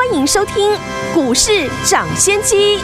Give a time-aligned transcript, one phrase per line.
[0.00, 0.54] 欢迎收听
[1.12, 2.78] 股市涨先机。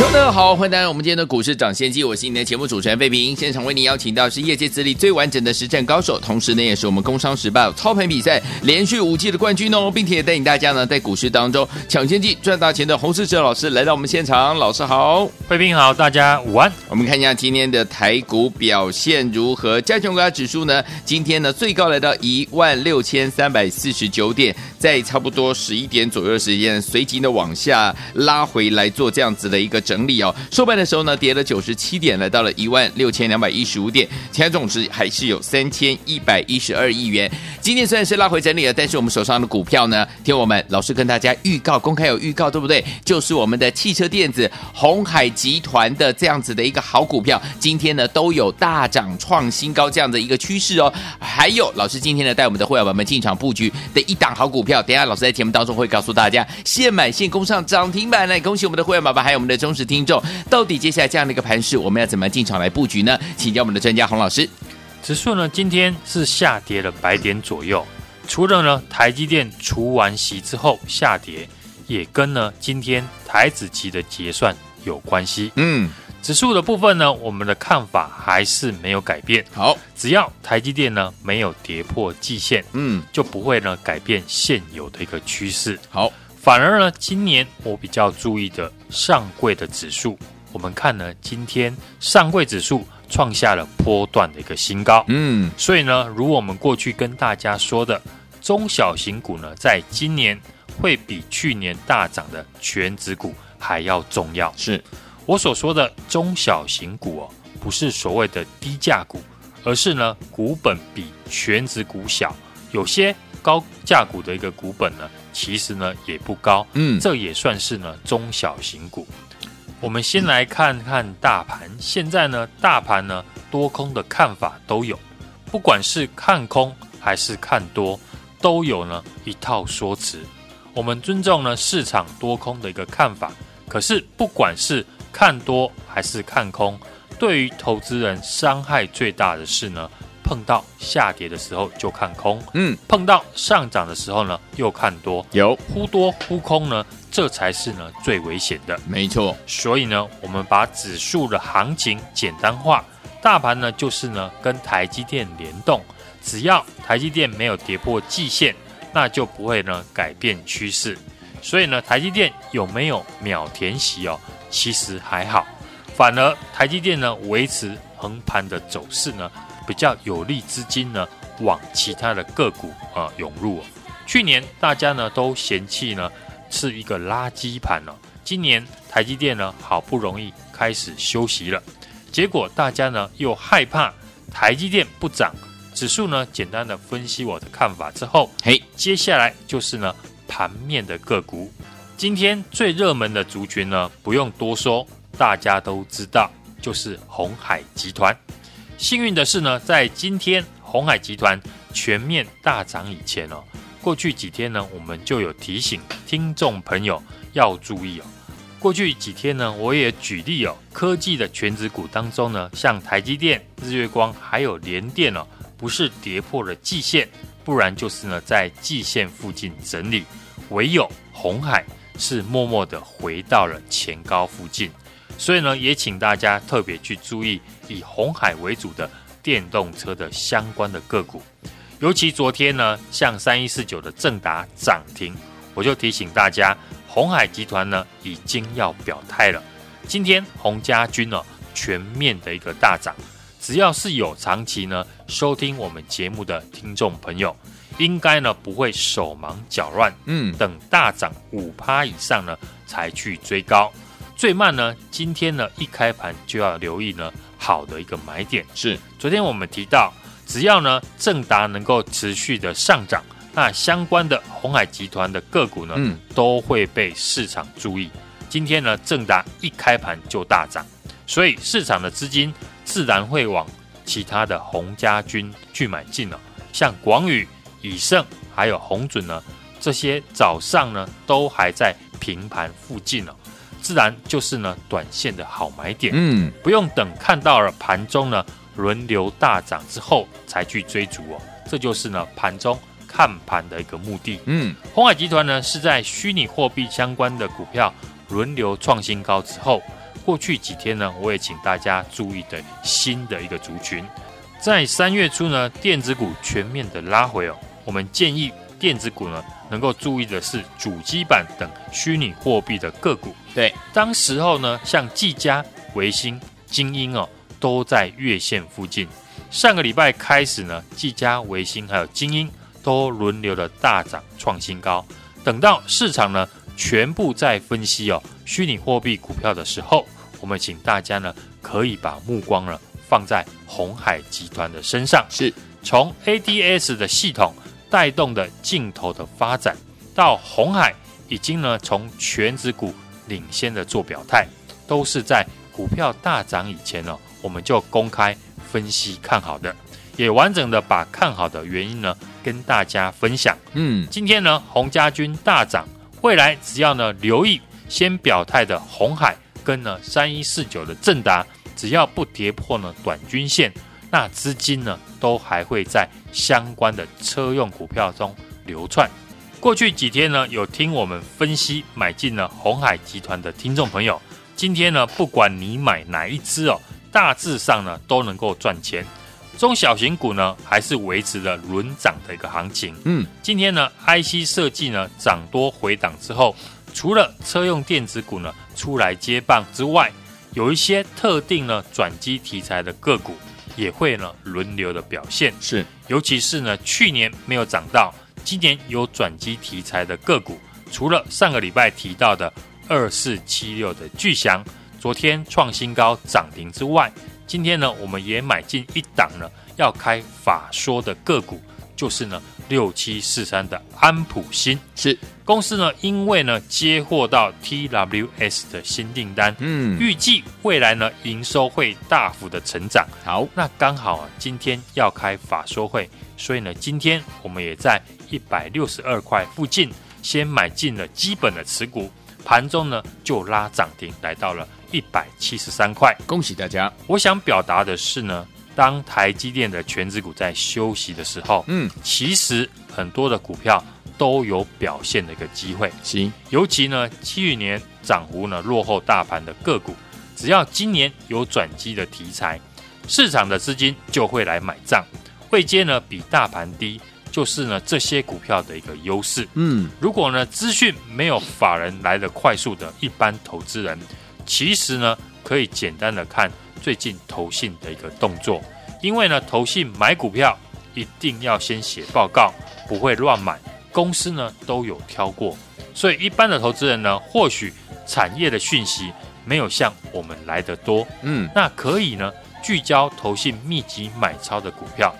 [0.00, 3.34] 大家好，欢迎来到我们今天的股市涨先机，我是你的节目主持人费平。
[3.34, 16.70] 现场为您邀请到是业界资历最完整的实战高手，同时呢也是我们工商时报操盘比赛连续五季的冠军哦，并且也带领大家呢在股市当中抢先机赚大钱的洪世哲老师来到我们现场，老师好，费平好，大家午安。
[16.88, 19.80] 我们看一下今天的台股表现如何？
[19.80, 37.30] 加权股价指数呢，今天呢最高来到一万六千三百四十九点，在差不多十一点左右的时间，随即呢往下拉回来做这样子的一个整理哦，收盘的时候呢，跌了九十七点，来到了一万六千两百一十五点，前总值还是有三千一百一十二亿元。
[37.60, 42.84] 今天虽然是拉回整理了，但是我们手上的股票呢，听我们老师跟大家预告，公开有预告，对不对？
[43.04, 50.92] 就是我们的汽车电子鸿海集团的这样子的一个好股票，今天呢都有大涨创新高这样的一个趋势哦。
[51.18, 56.31] 还有老师今天呢带我们的会员们进场布局的一档好股票，等下老师在节目当中会告诉大家，
[56.64, 60.22] 现买现攻上涨停板，来恭喜我们的会员宝宝，还有我们的忠实听众。
[60.48, 63.18] 到底接下来这样的一个盘势，我们要怎么进场来布局呢？
[63.36, 64.48] 请教我们的专家洪老师。
[65.02, 67.84] 指数呢今天是下跌了百点左右，
[68.28, 71.48] 除了呢台积电除完息之后下跌，
[71.88, 75.50] 也跟呢今天台子期的结算有关系。
[75.56, 75.90] 嗯，
[76.22, 79.44] 指数的部分呢，我们的看法还是没有改变。
[79.52, 85.78] 好，只要台积电呢没有跌破季线，嗯，就不会呢改变现有的一个趋势。
[85.90, 86.10] 好。
[86.40, 90.18] 反而呢，今年我比较注意的上柜的指数，
[90.50, 95.04] 我们看呢，今天上柜指数创下了波段的一个新高。
[95.06, 98.02] 嗯，所以呢，如我们过去跟大家说的，
[98.40, 100.36] 中小型股呢，在今年
[100.80, 104.52] 会比去年大涨的全指股还要重要。
[104.56, 104.82] 是
[105.26, 109.20] 我所说的中小型股哦，不是所谓的低价股，
[109.64, 112.34] 而是呢，股本比全值股小，
[112.72, 115.08] 有些高价股的一个股本呢。
[115.34, 119.06] 其实呢也不高，嗯，这也算是呢中小型股。
[119.80, 124.98] 我们先来看看大盘，现在呢大盘呢多空的看法都有，
[125.46, 127.98] 不管是看空还是看多，
[128.42, 130.20] 都有呢一套说辞。
[130.74, 133.32] 我们尊重呢市场多空的一个看法，
[133.66, 136.78] 可是不管是看多还是看空，
[137.18, 139.88] 对于投资人伤害最大的是呢。
[140.24, 149.36] 碰到下跌的时候就看空，嗯，碰到上涨的时候呢又看多，有忽多忽空呢，这才是呢最危险的，没错。
[149.46, 152.82] 所以呢，我们把指数的行情简单化，
[153.20, 155.82] 大盘呢就是呢跟台积电联动，
[156.22, 158.54] 只要台积电没有跌破季线，
[158.92, 160.96] 那就不会呢改变趋势。
[161.42, 164.18] 所以呢，台积电有没有秒填息哦？
[164.52, 165.44] 其实还好，
[165.96, 169.28] 反而台积电呢维持横盘的走势呢。
[169.64, 171.06] 比较有利资金呢，
[171.38, 173.64] 往其他的个股啊涌入哦。
[174.04, 176.10] 去年大家呢都嫌弃呢
[176.50, 181.62] 是一个垃圾盘了，今年台积电呢好不容易开始休息了，
[182.10, 183.94] 结果大家呢又害怕
[184.32, 185.32] 台积电不涨，
[185.72, 189.94] 指数呢简单的分析我的看法之后，嘿，接下来就是呢
[190.26, 191.52] 盘面的个股。
[192.02, 194.84] 今天最热门的族群呢不用多说，
[195.16, 196.28] 大家都知道，
[196.60, 198.12] 就是红海集团。
[198.76, 201.40] 幸运的是呢，在今天红海集团
[201.72, 203.44] 全面大涨以前哦，
[203.80, 207.00] 过去几天呢，我们就有提醒听众朋友
[207.34, 208.04] 要注意哦。
[208.58, 215.24] 过去几天呢，我也举例哦，科技的全指股当中呢，像台积电、日月光还有联电哦，
[215.56, 217.08] 不是跌破了季线，
[217.44, 220.02] 不然就是呢在季线附近整理，
[220.48, 221.64] 唯有红海
[221.98, 224.70] 是默默的回到了前高附近。
[225.18, 228.90] 所以呢，也请大家特别去注意以红海为主的
[229.22, 231.22] 电动车的相关的个股，
[231.80, 235.14] 尤其昨天呢，像三一四九的正达涨停，
[235.54, 236.56] 我就提醒大家，
[236.88, 239.40] 红海集团呢已经要表态了。
[239.86, 241.22] 今天鸿家军呢
[241.54, 242.94] 全面的一个大涨，
[243.42, 247.36] 只要是有长期呢收听我们节目的听众朋友，
[247.78, 253.70] 应该呢不会手忙脚乱，嗯，等大涨五趴以上呢才去追高。
[254.16, 258.46] 最慢呢，今天呢一开盘就要留意呢好的一个买点。
[258.54, 259.92] 是，昨天我们提到，
[260.24, 263.02] 只要呢正达能够持续的上涨，
[263.34, 267.90] 那相关的红海集团的个股呢，嗯，都会被市场注意。
[268.28, 270.64] 今天呢正达一开盘就大涨，
[271.08, 272.32] 所以市场的资金
[272.72, 273.46] 自然会往
[273.84, 276.18] 其他的洪家军去买进了。
[276.54, 277.28] 像广宇、
[277.60, 278.02] 以盛
[278.34, 279.22] 还有洪准呢，
[279.60, 283.12] 这些早上呢都还在平盘附近哦，
[283.60, 285.92] 自然就是呢短线的好买点。
[285.94, 288.24] 嗯，不用等看到了盘中呢
[288.56, 292.58] 轮流大涨之后才去追逐哦，这就是呢盘中
[292.88, 294.18] 看盘的一个目的。
[294.24, 297.70] 嗯，红海集团呢是在虚拟货币相关的股票
[298.08, 299.62] 轮流创新高之后，
[300.04, 303.84] 过去几天呢，我也请大家注意的新的一个族群，
[304.40, 313.14] 在三月初呢，电子股全面的拉回哦，我们建议电子股呢能够注意的是主机板等虚拟货币的个股。
[313.34, 315.44] 对，当时候呢，像技嘉、
[315.74, 317.08] 微星、精英哦，
[317.38, 318.88] 都在月线附近。
[319.30, 322.30] 上个礼拜开始呢，技嘉、微星还有精英
[322.62, 324.84] 都轮流的大涨创新高。
[325.24, 329.86] 等到市场呢全部在分析哦虚拟货币股票的时候，
[330.20, 332.58] 我们请大家呢可以把目光呢
[332.88, 335.06] 放在鸿海集团的身上。
[335.10, 335.32] 是
[335.62, 337.34] 从 ADS 的系统
[337.70, 339.56] 带动的镜头的发展，
[339.94, 340.74] 到红海
[341.08, 342.74] 已经呢从全指股。
[343.08, 344.26] 领先的做表态，
[344.66, 348.16] 都是在股票大涨以前呢，我们就公开
[348.50, 349.54] 分析看好的，
[349.96, 353.36] 也完整的把看好的原因呢跟大家分享。
[353.54, 355.66] 嗯，今天呢，洪家军大涨，
[356.02, 361.24] 未来只要呢留意先表态的红海跟呢三一四九的正达，
[361.56, 363.52] 只要不跌破呢短均线，
[363.90, 368.14] 那资金呢都还会在相关的车用股票中
[368.44, 368.90] 流窜。
[369.40, 374.00] 过去几天呢，有听我们分析买进了红海集团的听众朋友，
[374.36, 376.60] 今天呢，不管你买哪一支哦，
[376.90, 378.84] 大致上呢都能够赚钱。
[379.38, 382.74] 中小型股呢，还是维持了轮涨的一个行情。
[382.84, 386.36] 嗯，今天呢，IC 设计呢涨多回档之后，
[386.72, 389.90] 除了车用电子股呢出来接棒之外，
[390.34, 393.14] 有一些特定呢转机题材的个股
[393.56, 395.32] 也会呢轮流的表现。
[395.40, 397.92] 是，尤其是呢去年没有涨到。
[398.24, 400.38] 今年有转机题材的个股，
[400.70, 402.32] 除了上个礼拜提到的
[402.68, 404.44] 二四七六的巨翔，
[404.78, 406.92] 昨天创新高涨停之外，
[407.26, 411.40] 今天呢，我们也买进一档呢要开法说的个股，
[411.76, 414.58] 就是呢六七四三的安普新。
[414.74, 422.86] 是公司呢，因为呢接获到 TWS 的新订单，嗯，预计未来呢营收会大幅的成长。
[423.04, 427.80] 好，那刚好啊，今天要开法说会，所以呢，今天我们也在。
[428.10, 429.70] 一百六十二块附近，
[430.02, 431.90] 先买进了基本的持股，
[432.26, 435.96] 盘中呢就拉涨停，来到了一百七十三块。
[436.06, 436.72] 恭喜大家！
[436.88, 438.26] 我想表达的是呢，
[438.56, 443.62] 当台积电的全值股在休息的时候，嗯，其实很多的股票
[443.96, 445.70] 都有表现的一个机会。
[445.82, 449.76] 行，尤其呢，去年涨幅呢落后大盘的个股，
[450.16, 452.40] 只要今年有转机的题材，
[452.88, 454.84] 市场的资金就会来买账，
[455.28, 456.80] 会接呢比大盘低。
[457.10, 459.28] 就是呢，这些股票的一个优势。
[459.34, 463.78] 嗯，如果呢资讯没有法人来的快速的一般投资人，
[464.24, 466.30] 其实呢可以简单的看
[466.62, 468.42] 最近投信的一个动作，
[468.80, 470.38] 因为呢投信买股票
[470.74, 472.32] 一定要先写报告，
[472.68, 473.38] 不会乱买，
[473.70, 475.36] 公司呢都有挑过，
[475.74, 477.52] 所以一般的投资人呢或许
[477.86, 478.92] 产业的讯息
[479.24, 484.94] 没有像我们来的多，嗯，那可以呢聚焦投信密集买超的股票。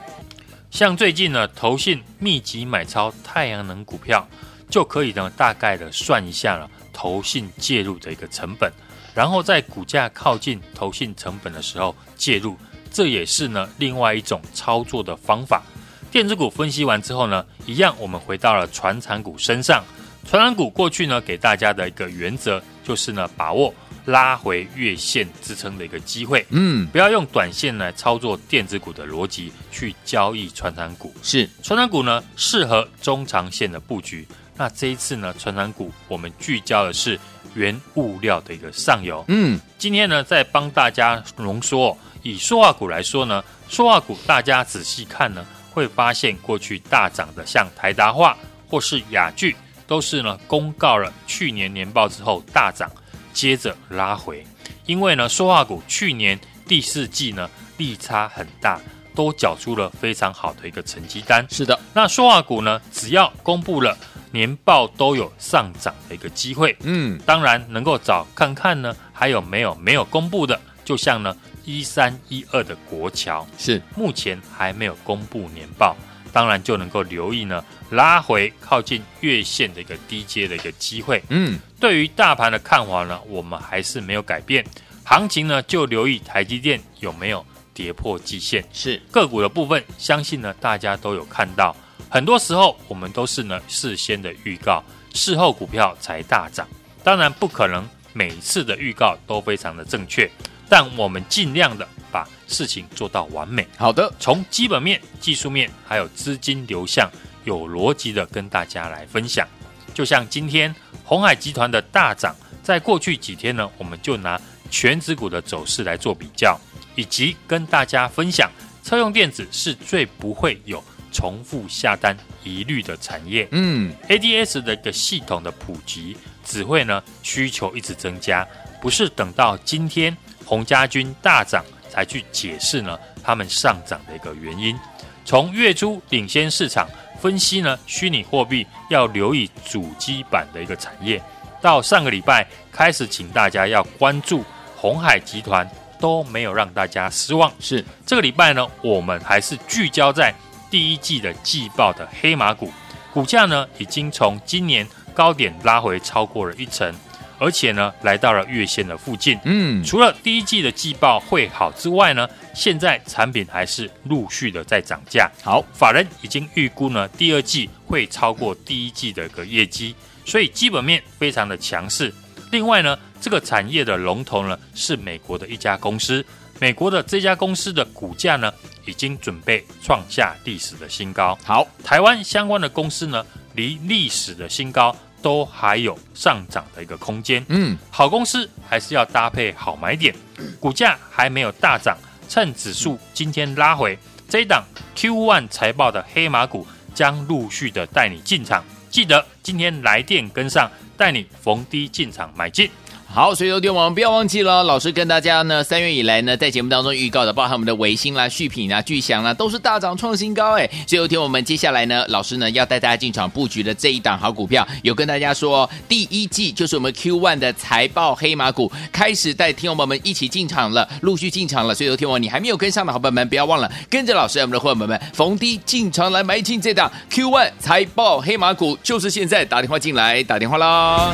[0.71, 4.27] 像最近呢，投信密集买超太阳能股票，
[4.71, 8.73] 就可以呢大概的算一下了，投信介入的一个成本，
[9.15, 12.57] 然后在股价靠近投信成本的时候介入，
[12.91, 15.63] 这也是呢另外一种操作的方法。
[16.11, 19.83] 电子股分析完之后呢，一样我们回到了传产股身上，
[20.29, 23.73] 传产股过去呢给大家的一个原则就是呢把握。
[24.07, 34.27] 拉回月线支撑的一个机会，嗯，不要用短线来操作电子股的逻辑去交易传产股，是传产股呢适合中长线的布局。
[34.57, 37.19] 那这一次呢，传产股我们聚焦的是
[37.55, 48.37] 原物料的一个上游，嗯，今天呢再帮大家浓缩，以塑化股来说呢，塑化股大家仔细看呢，会发现过去大涨的像台达化
[48.69, 49.57] 或是雅聚，
[49.87, 52.91] 都是呢公告了去年年报之后大涨。
[53.33, 54.47] 接着拉回，
[54.85, 58.79] 因为呢，塑化股去年第四季呢利差很大，
[59.15, 61.43] 都缴出了非常好的一个成绩单。
[61.51, 63.97] 是的，那塑化股呢，只要公布了
[64.33, 66.77] 年报，都有上涨的一个机会。
[66.83, 75.97] 嗯，当然能够找看看呢，还有没有没有公布的，就像呢一三一二的国桥，是目前还没有公布年报。
[76.33, 81.23] 当然就能够留意呢，拉回靠近月线的一个低阶的一个机会。
[81.29, 84.65] 嗯，对于大盘的看法呢，我们还是没有改变。
[85.05, 88.65] 行情呢，就留意台积电有没有跌破季线。
[88.73, 91.77] 是个股的部分，相信呢大家都有看到。
[92.13, 96.69] 很多时候我们都是呢事先的预告，事后股票才大涨。
[97.03, 100.31] 当然不可能每一次的预告都非常的正确，
[100.69, 103.67] 但我们尽量的把事情做到完美。
[103.79, 107.11] 好的，从基本面、技术面还有资金流向，
[107.45, 109.49] 有逻辑的跟大家来分享。
[109.95, 114.39] 就像今天红海集团的大涨，在过去几天呢，我们就拿
[114.71, 116.61] 全指股的走势来做比较，
[116.95, 118.53] 以及跟大家分享，
[118.85, 123.47] 车用电子是最不会有重复下单疑虑的产业。
[123.53, 128.47] 嗯，ADS 的一个系统的普及，只会呢需求一直增加，
[128.81, 134.77] 不是等到今天红家军大涨才去解释呢他们上涨的一个原因。
[135.25, 136.89] 从月初领先市场。
[137.21, 141.23] 分析呢，虚拟货币要留意主机板的一个产业。
[141.61, 147.53] 到上个礼拜开始，请大家要关注红海集团，都没有让大家失望。
[147.61, 150.35] 是这个礼拜呢，我们还是聚焦在
[150.73, 152.73] 第一季的季报的黑马股，
[153.13, 156.91] 股价呢已经从今年高点拉回超过了一成，
[157.39, 159.39] 而且呢来到了月线的附近。
[159.45, 165.31] 嗯，除了第一季的季报会好之外呢，现在产品还是陆续的在涨价。
[165.43, 172.11] 好，法人已经预估呢，第二季会超过第一季的一个业绩，所以基本面非常的强势。
[172.51, 176.25] 另外呢，这个产业的龙头呢是美国的一家公司，
[176.61, 178.53] 美国的这家公司的股价呢
[178.87, 181.37] 已经准备创下历史的新高。
[181.45, 187.45] 好，台湾相关的公司呢离历史的新高都还有上涨的一个空间。
[187.49, 190.15] 嗯，好公司还是要搭配好买点，
[190.61, 191.97] 股价还没有大涨。
[192.29, 194.65] 趁指数今天拉回，这一档
[194.97, 198.65] Q1 财报的黑马股将陆续的带你进场。
[198.89, 202.71] 记得今天来电跟上，带你逢低进场买进。
[203.15, 210.67] 好，所以有天我们不要忘记了，老师跟大家呢，三月以来呢，在节目当中预告的，包含我们的维新啦、续品啊、巨祥啦，都是大涨创新高哎。
[210.87, 221.75] 所以有天我们接下来呢，老师呢要带大家进场布局的这一档好股票，有跟大家说，第一季就是我们 Q1 的财报黑马股开始带听友们一起进场了，陆续进场了。
[221.75, 231.13] 所以有天我你还没有跟上的好朋友们，不要忘了跟着老师，我们的伙伴们逢低进场来买进这档 Q1 财报黑马股，就是现在打电话进来，打电话啦。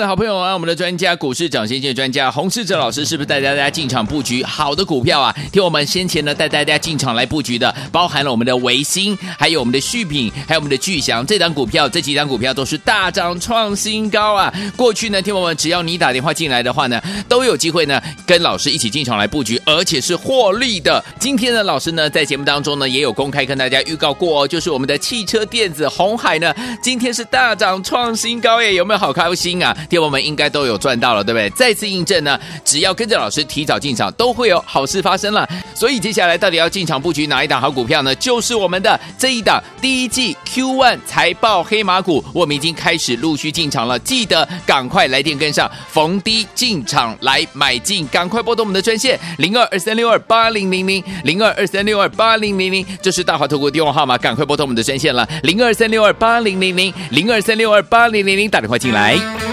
[0.00, 5.34] 的好朋友啊，我们的专家股市涨先机专家洪世哲老师是不是带大家进场布局好的股票啊？
[5.52, 14.50] 听我们先前呢带大家进场来布局的，包含了我们的维新，还有我们的续品，还有我们的巨祥，这档股票，这几档股票都是大涨创新高啊！
[14.74, 21.04] 过去呢，听我们只要你打电话进来的话呢，都有机会呢跟老师一起进场来布局，而且是获利的。
[21.18, 29.76] 今天呢，老师呢在节目当中呢也有公开跟大家预告过哦，就是我们的汽车电子红海呢，今天是大涨创新高耶，有没有好开心啊？
[29.90, 31.50] 天王们应该都有赚到了，对不对？
[31.50, 35.46] 再次印证呢，只要跟着老师提早进场，都会有好事发生了。
[35.74, 38.14] 所以接下来到底要进场布局哪一档好股票呢？
[38.14, 43.98] 就是我们的这一档第一季 Q1 财报黑马股，我们已经开始陆续进场了。
[43.98, 59.49] 记得赶快来电跟上，逢低进场来买进，赶快拨通我们的专线零二二三六二八零零零零二二三六二八零零零，这是大华投顾电话号码，赶快拨通我们的专线了零二三六二八零零零零二三六二八零零零，打电话进来。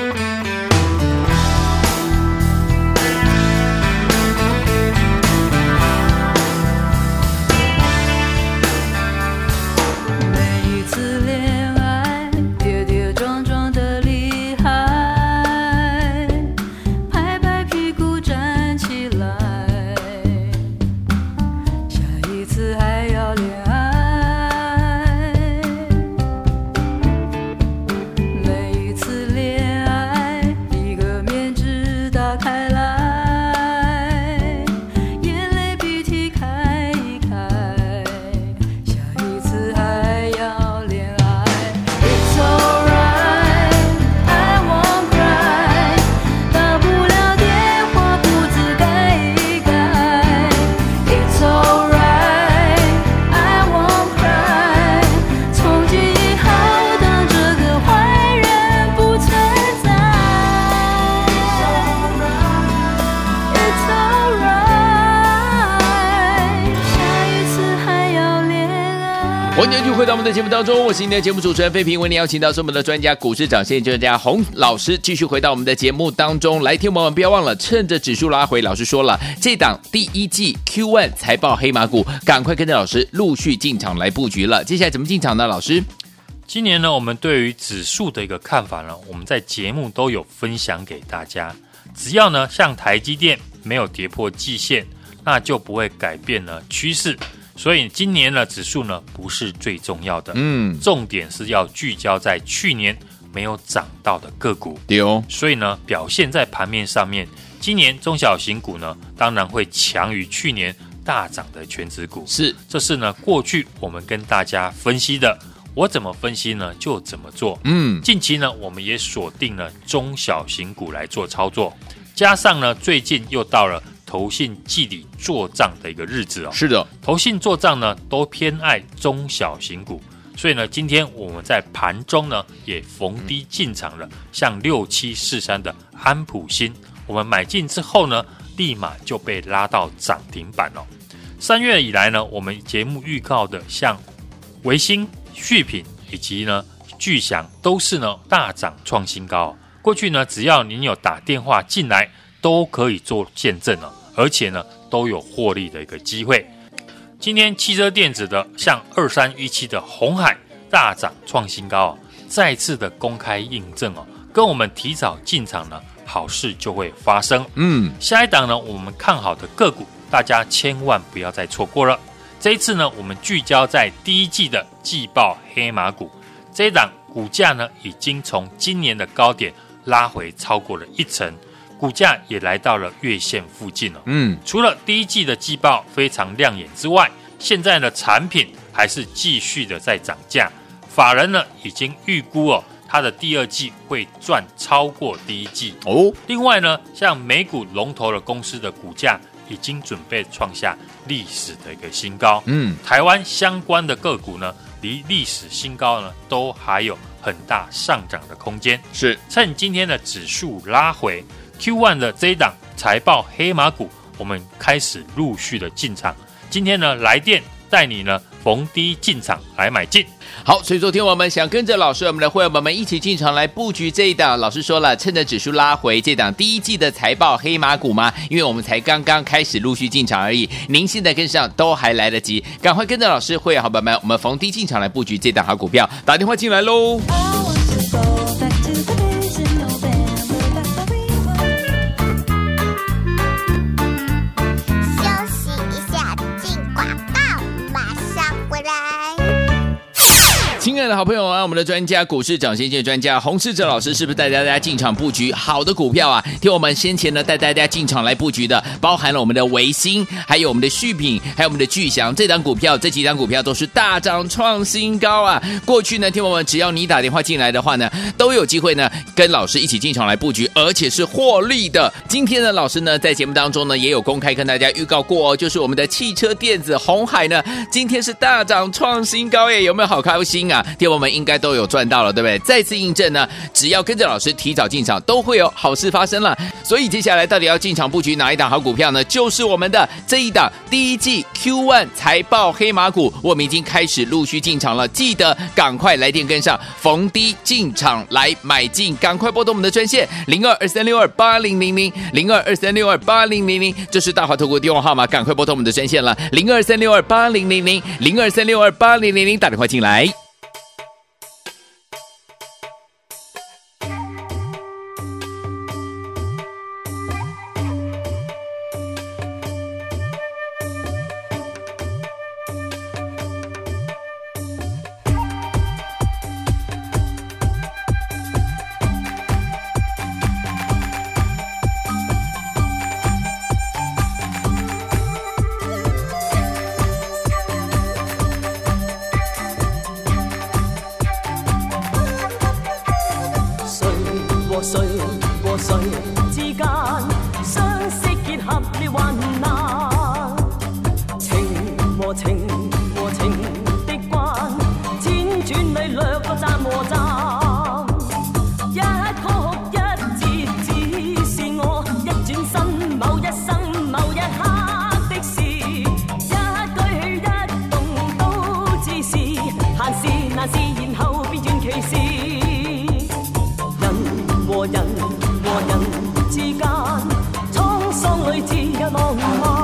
[69.87, 76.93] 续回到我们的节目当中，我是今天的节目主持人费平，为您邀请到是我们的专家股市涨先专家洪老师，继续回到我们的节目当中来听。
[76.93, 84.61] 我们不要忘了，趁着指数拉回，老师说了，这档第一季 Q1 财报黑马股，赶快跟着老师陆续进场来布局了。
[84.61, 85.47] 接下来怎么进场呢？
[85.47, 85.81] 老师，
[86.45, 91.55] 今年呢，我们对于指数的一个看法呢，我们在节目都有分享给大家。
[91.95, 94.85] 只要呢，像台积电没有跌破季线，
[95.23, 97.17] 那就不会改变了趋势。
[97.57, 102.95] 所以今年的指数呢，不是最重要的，嗯，重点是要聚焦在去年
[103.33, 104.79] 没有涨到的个股。
[104.85, 107.27] 对哦，所以呢，表现在盘面上面，
[107.59, 110.73] 今年中小型股呢，当然会强于去年
[111.03, 112.23] 大涨的全指股。
[112.27, 115.35] 是，这是呢，过去我们跟大家分析的，
[115.73, 117.59] 我怎么分析呢，就怎么做。
[117.63, 121.75] 嗯，近期呢，我们也锁定了中小型股来做操作，
[122.13, 123.81] 加上呢，最近又到了。
[124.07, 130.01] 投信季底做账的一个日子哦，是的，投信做账呢都偏爱中小型股，
[130.37, 136.73] 所以呢，今天我们在盘中呢也逢低进场了，像六七四三的安普新，
[137.05, 140.81] 我们买进之后呢，立马就被拉到涨停板哦。
[141.37, 143.95] 三月以来呢，我们节目预告的像
[144.63, 146.63] 维新、续品以及呢
[146.97, 149.55] 巨祥都是呢大涨创新高。
[149.81, 152.09] 过去呢，只要您有打电话进来，
[152.41, 153.93] 都可以做见证了。
[154.17, 156.43] 而且呢，都有获利的一个机会。
[157.19, 160.35] 今天汽车电子的像二三一七的红海
[160.71, 161.97] 大涨创新高啊，
[162.27, 167.45] 再次的公开印证哦，跟我们提早进场呢，好事就会发生。
[167.53, 171.99] 嗯，下一档呢，我们看好的个股，大家千万不要再错过了。
[172.39, 176.09] 这一次呢，我们聚焦在第一季的季报黑马股，
[176.51, 179.53] 这一档股价呢，已经从今年的高点
[179.85, 181.31] 拉回超过了一成。
[181.79, 184.01] 股价也来到了月线附近了。
[184.05, 190.51] 嗯，除了第一季的季报非常亮眼之外，现在的产品还是继续的在涨价。
[190.89, 196.11] 法人呢已经预估哦，它的第二季会赚超过第一季哦。
[196.25, 202.41] 另外呢，像美股龙头的公司的股价已经准备创下历史的一个新高。
[202.47, 208.81] 嗯，台湾相关的个股呢，离历史新高呢都还有很大上涨的空间。
[208.91, 211.23] 是，趁今天的指数拉回。
[211.59, 216.15] Q1 的这一档财报黑马股，我们开始陆续的进场。
[216.49, 220.05] 今天呢，来电带你呢逢低进场来买进。
[220.43, 224.39] 好，所以昨天我们想跟着老师，我们的会员朋友们一起进场来布局这一档。
[224.39, 228.13] 老师说了，趁着指数拉回，这档第一季的财报黑马股吗？
[228.29, 230.49] 因为我们才刚刚开始陆续进场而已。
[230.69, 235.89] 您现在跟上都还来得及，赶快跟着老师会员好朋友们，我们逢低进场来布局这档好股票。
[236.05, 237.01] 打电话进来喽。
[250.87, 256.23] 的好朋友啊，我们的专家股市涨先见专家洪世哲老师是不是带大家进场布局好的股票啊？
[256.39, 265.41] 听我们先前呢带大家进场来布局的，包含了我们的维新，还有我们的续品，还有我们的巨祥，这档股票，这几档股票都是大涨创新高啊！
[265.65, 271.91] 过去呢，听我们只要你打电话进来的话呢，都有机会呢跟老师一起进场来布局，而且是获利的。
[272.07, 280.65] 今天呢，老师呢在节目当中呢也有公开跟大家预告过哦，就是我们的汽车电子红海呢，今天是大涨创新高耶，有没有好开心啊？
[280.77, 282.37] 电友们应该都有赚到了，对不对？
[282.39, 286.37] 再次印证呢，只要跟着老师提早进场，都会有好事发生了。
[286.63, 289.03] 所以接下来到底要进场布局哪一档好股票呢？
[289.05, 294.87] 就是我们的这一档第一季 Q1 财报黑马股，我们已经开始陆续进场了。
[294.87, 310.26] 记得赶快来电跟上，逢低进场来买进，赶快拨通我们的专线零二二三六二八零零零零二二三六二八零零零，这是大华投顾电话号码，赶快拨通我们的专线了零二三六二八零零零零二三六二八零零零，打电话进来。
[378.89, 379.56] 茫茫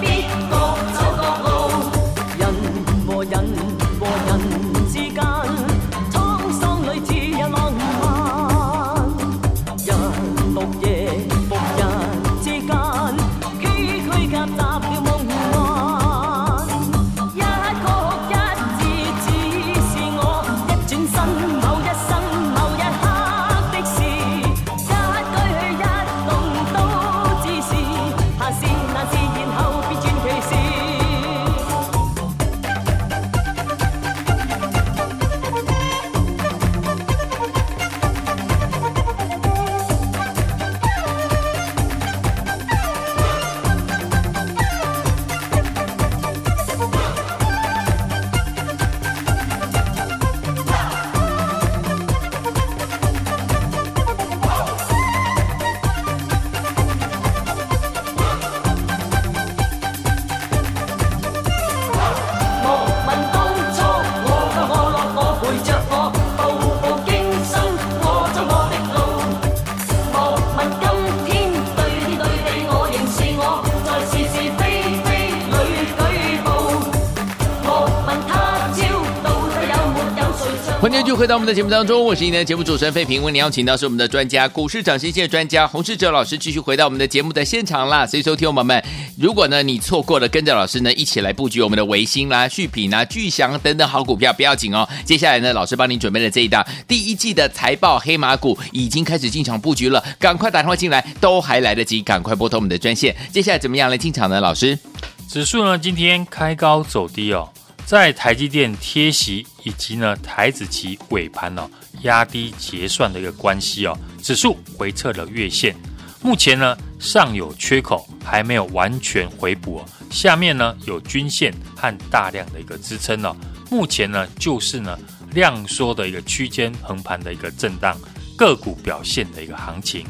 [0.00, 0.15] 继
[81.36, 83.22] 我们的节目当中，我是您的节目主持人费平。
[83.22, 88.06] 为您邀请到是我们的专家，股市涨跌线专家洪世哲老师，继续回到我们的节目的现场啦。
[88.06, 88.82] 所以，收听友们们，
[89.18, 94.88] 如果呢你错过了，跟着老师呢一起来布局我们的维新啦、续品啦、巨祥等等好股票，不要紧哦。
[95.04, 103.14] 接下来呢，老师帮您准备了这一档第一季的财报黑马股，已经开始进场布局了，赶快打电话进来，都还来得及，赶快拨通我们的专线。
[103.30, 104.40] 接下来怎么样来进场呢？
[104.40, 104.78] 老师，
[105.28, 107.50] 指数呢今天开高走低哦。
[107.86, 111.70] 在台积电贴息以及呢台子期尾盘哦
[112.02, 115.72] 压低结算的一个关系哦，指数回测了月线，
[116.20, 119.84] 目前呢尚有缺口，还没有完全回补。
[120.10, 123.36] 下面呢有均线和大量的一个支撑哦，
[123.70, 124.98] 目前呢就是呢
[125.30, 127.96] 量缩的一个区间横盘的一个震荡，
[128.36, 130.04] 个股表现的一个行情。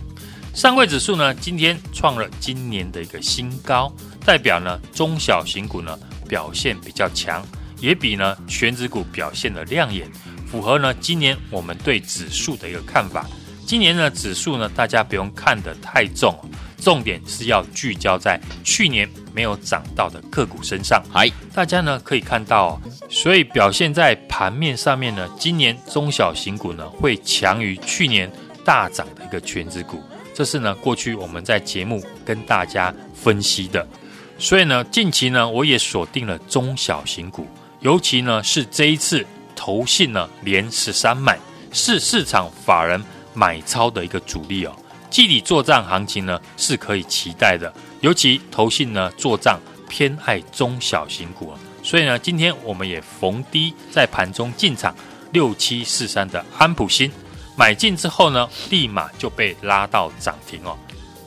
[0.55, 3.93] 上柜指数呢今天创了今年的一个新高，
[4.25, 7.45] 代表呢中小型股呢表现比较强。
[7.81, 10.09] 也比呢全指股表现的亮眼，
[10.47, 13.27] 符合呢今年我们对指数的一个看法。
[13.67, 16.39] 今年呢指数呢大家不用看得太重，
[16.79, 21.03] 重点是要聚焦在去年没有涨到的个股身上。
[21.13, 28.31] 嗨，大家呢可以看到，所以表现在盘面上面呢，今年中小型股呢会强于去年
[28.65, 30.01] 大涨的一个全指股，
[30.33, 33.85] 这是呢过去我们在节目跟大家分析的。
[34.39, 37.49] 所以呢近期呢我也锁定了中小型股。
[37.81, 41.39] 尤其呢是这一次投信呢连十三买，
[41.73, 43.03] 是市场法人
[43.35, 44.75] 买超的一个主力哦。
[45.11, 54.95] 季底作帐行情呢是可以期待的，尤其投信呢作帐偏爱中小型股，所以呢今天我们也逢低在盘中进场
[55.33, 57.11] 六七四三的安普新，
[57.57, 60.77] 买进之后呢立马就被拉到涨停哦。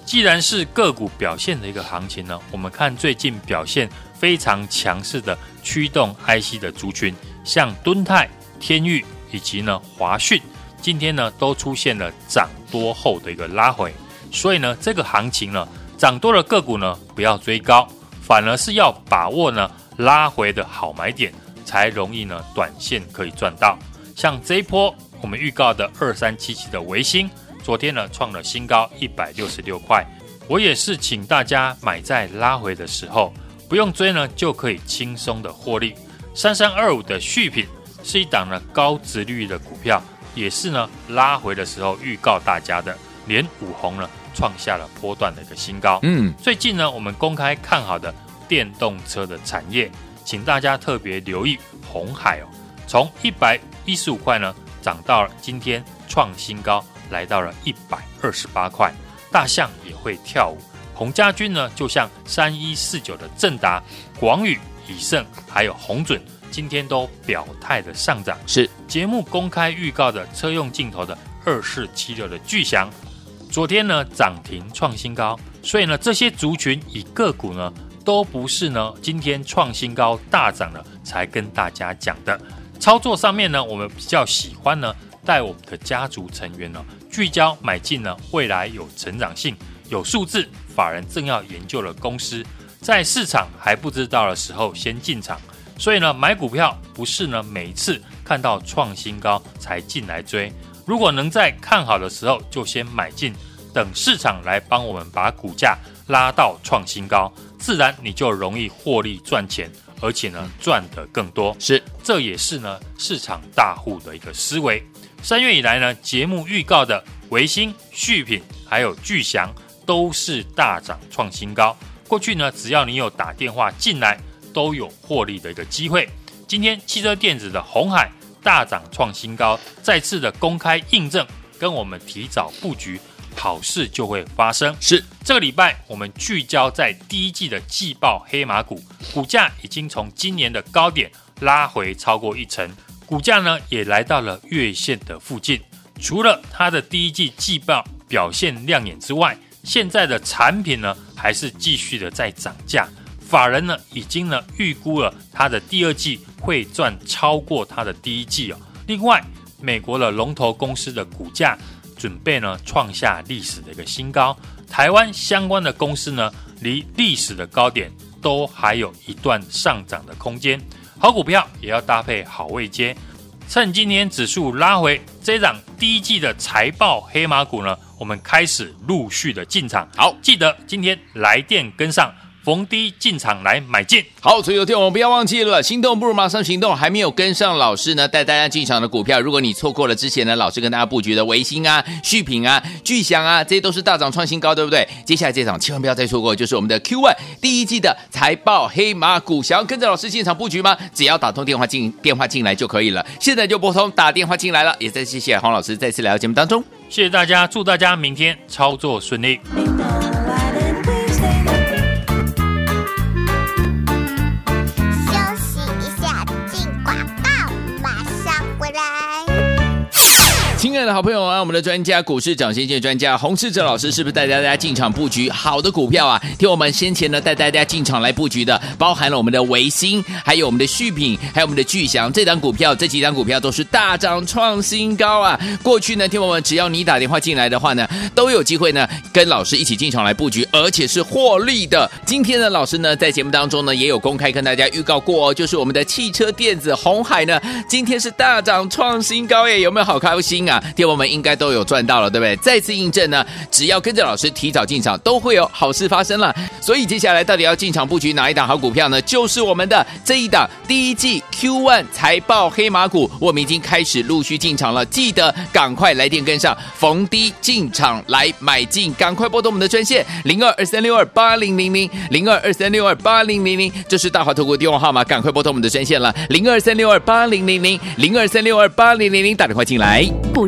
[0.05, 8.29] 既然是个股表现的一个行情呢，我们看最近表现非常强势的驱动 IC 的族群，像敦泰、
[8.60, 10.41] 天钰以及呢华讯，
[10.82, 13.93] 今天呢都出现了涨多后的一个拉回，
[14.32, 17.88] 所以呢这个行情呢涨多的个股呢不要追高，
[18.21, 23.79] 反而是要把握呢拉回的好买点，才容易呢短线可以赚到。
[24.15, 27.29] 像这一波我们预告的二三七七的微星。
[27.62, 30.03] 昨天呢，创了新高一百六十六块。
[30.47, 33.32] 我也是请大家买在拉回的时候，
[33.69, 35.95] 不用追呢，就可以轻松的获利。
[36.34, 37.67] 三三二五的续品
[38.03, 40.01] 是一档呢高值率的股票，
[40.34, 45.99] 也是呢拉回的时候预告大家的，连五红呢创下了波段的一个新高。
[46.01, 48.13] 嗯，最近呢，我们公开看好的
[48.47, 49.91] 电动车的产业，
[50.25, 52.47] 请大家特别留意红海哦，
[52.88, 58.91] 从一百一十五块呢涨到了今天创新高，来到了一百二十八块。
[59.32, 60.58] 大象也会跳舞，
[60.99, 63.81] 鸿家军呢就像三一四九的正达、
[64.19, 68.38] 广宇、以盛还有红准，今天都表态的上涨。
[68.45, 72.91] 是节目公开预告的车用镜头的二四七六的巨祥，
[73.49, 82.38] 昨天呢涨停创新高，所以呢这些族群以个股呢都不是呢今天创新高大涨了才跟大家讲的。
[82.77, 84.93] 操作上面呢，我们比较喜欢呢
[85.25, 89.55] 带我们的家族成员呢聚焦买进呢未来有成长性、
[89.89, 92.43] 有数字、法人正要研究的公司，
[92.82, 95.39] 在市场还不知道的时候先进场。
[95.78, 100.52] 所以呢，买股票不是呢每一次看到创新高才进来追。
[100.86, 103.34] 如果能在看好的时候就先买进，
[103.73, 109.71] 等市场来帮我们把股价拉到创新高，自然你就容易获利赚钱，
[110.02, 111.56] 而且呢赚得更多。
[111.60, 114.84] 是，这也是呢市场大户的一个思维。
[115.21, 119.54] 三月以来呢，节目预告的维新、续品还有巨祥
[119.89, 121.75] 都是大涨创新高。
[122.08, 124.15] 过去呢，只要你有打电话进来。
[124.52, 126.10] 都有获利的一个机会。
[126.47, 128.10] 今天汽车电子的红海
[128.41, 131.25] 大涨创新高，再次的公开印证，
[131.60, 132.99] 跟我们提早布局，
[133.36, 134.75] 好事就会发生。
[134.82, 138.82] 是这个礼拜，我们聚焦在第一季的季报黑马股，
[139.13, 142.67] 股价已经从今年的高点拉回超过一成，
[143.06, 145.62] 股价呢也来到了月线的附近。
[146.02, 149.38] 除了它的第一季季报表现亮眼之外，
[149.69, 152.89] 现在的产品呢还是继续的在涨价。
[153.21, 158.58] 法人呢已经呢预估了它的第二季会赚超过它的第一季哦。
[158.88, 159.23] 另外，
[159.62, 161.55] 美国的龙头公司的股价
[161.95, 164.36] 准备呢创下历史的一个新高。
[164.67, 167.91] 台湾相关的公司呢离历史的高点
[168.23, 170.60] 都还有一段上涨的空间。
[170.97, 172.97] 好股票也要搭配好位阶，
[173.47, 179.88] 趁今天指数拉回，这档第一季的财报黑马股呢，我们开始陆续的进场。
[179.95, 182.12] 好，记得今天来电跟上。
[182.41, 186.73] 逢低进场来买进，好，所以有天我们不要忘记了，心动不如马上行动。
[186.75, 194.88] 还没有跟上老师呢，带大家进场的股票，如果你错过了之前呢，老师跟大家布局的维新啊、续品啊、巨祥啊，这些都是大涨创新高，对不对？
[195.05, 200.75] 接下来这场千万不要再错过，就是我们的 Q1 第一季的财报黑马股，想要跟着老师进场布局吗？
[200.93, 204.73] 只要打通电话进电话进来就可以了，现在就拨通打电话进来了。
[204.79, 209.39] 也再谢谢黄老师再次来到节目当中，谢谢大家，祝大家明天操作顺利。
[220.79, 226.17] 亲爱的好朋友啊，我们的专家股市涨先见专家洪世哲老师是不是带大家进场布局好的股票啊？
[226.37, 235.37] 听我们先前呢带大家进场来布局的，包含了我们的维新，还有我们的续品，还有我们的巨祥，这档股票，这几档股票都是大涨创新高啊！
[235.61, 241.91] 过去呢，听我们只要你打电话进来的话呢，都有机会呢跟老师一起进场来布局，而且是获利的。
[242.05, 247.37] 今天呢，老师呢在节目当中呢也有公开跟大家预告过哦，就是我们的汽车电子红海呢，
[247.67, 250.63] 今天是大涨创新高耶，有没有好开心啊？
[250.75, 252.36] 电友们应该都有赚到了，对不对？
[252.38, 256.36] 再次印证呢，只要跟着老师提早进场，都会有好事发生了。
[256.62, 259.01] 所以接下来到底要进场布局哪一档好股票呢？
[259.01, 264.86] 就是我们的这一档第一季 Q1 财报黑马股，我们已经开始陆续进场了。
[264.86, 280.05] 记得赶快来电跟上，逢低进场来买进，赶快拨通我们的专线零二二三六二八零零零零二二三六二八零零零，这是大华投顾电话号码，赶快拨通我们的专线了零二三六二八零零零零二三六二八零零零，打电话进来。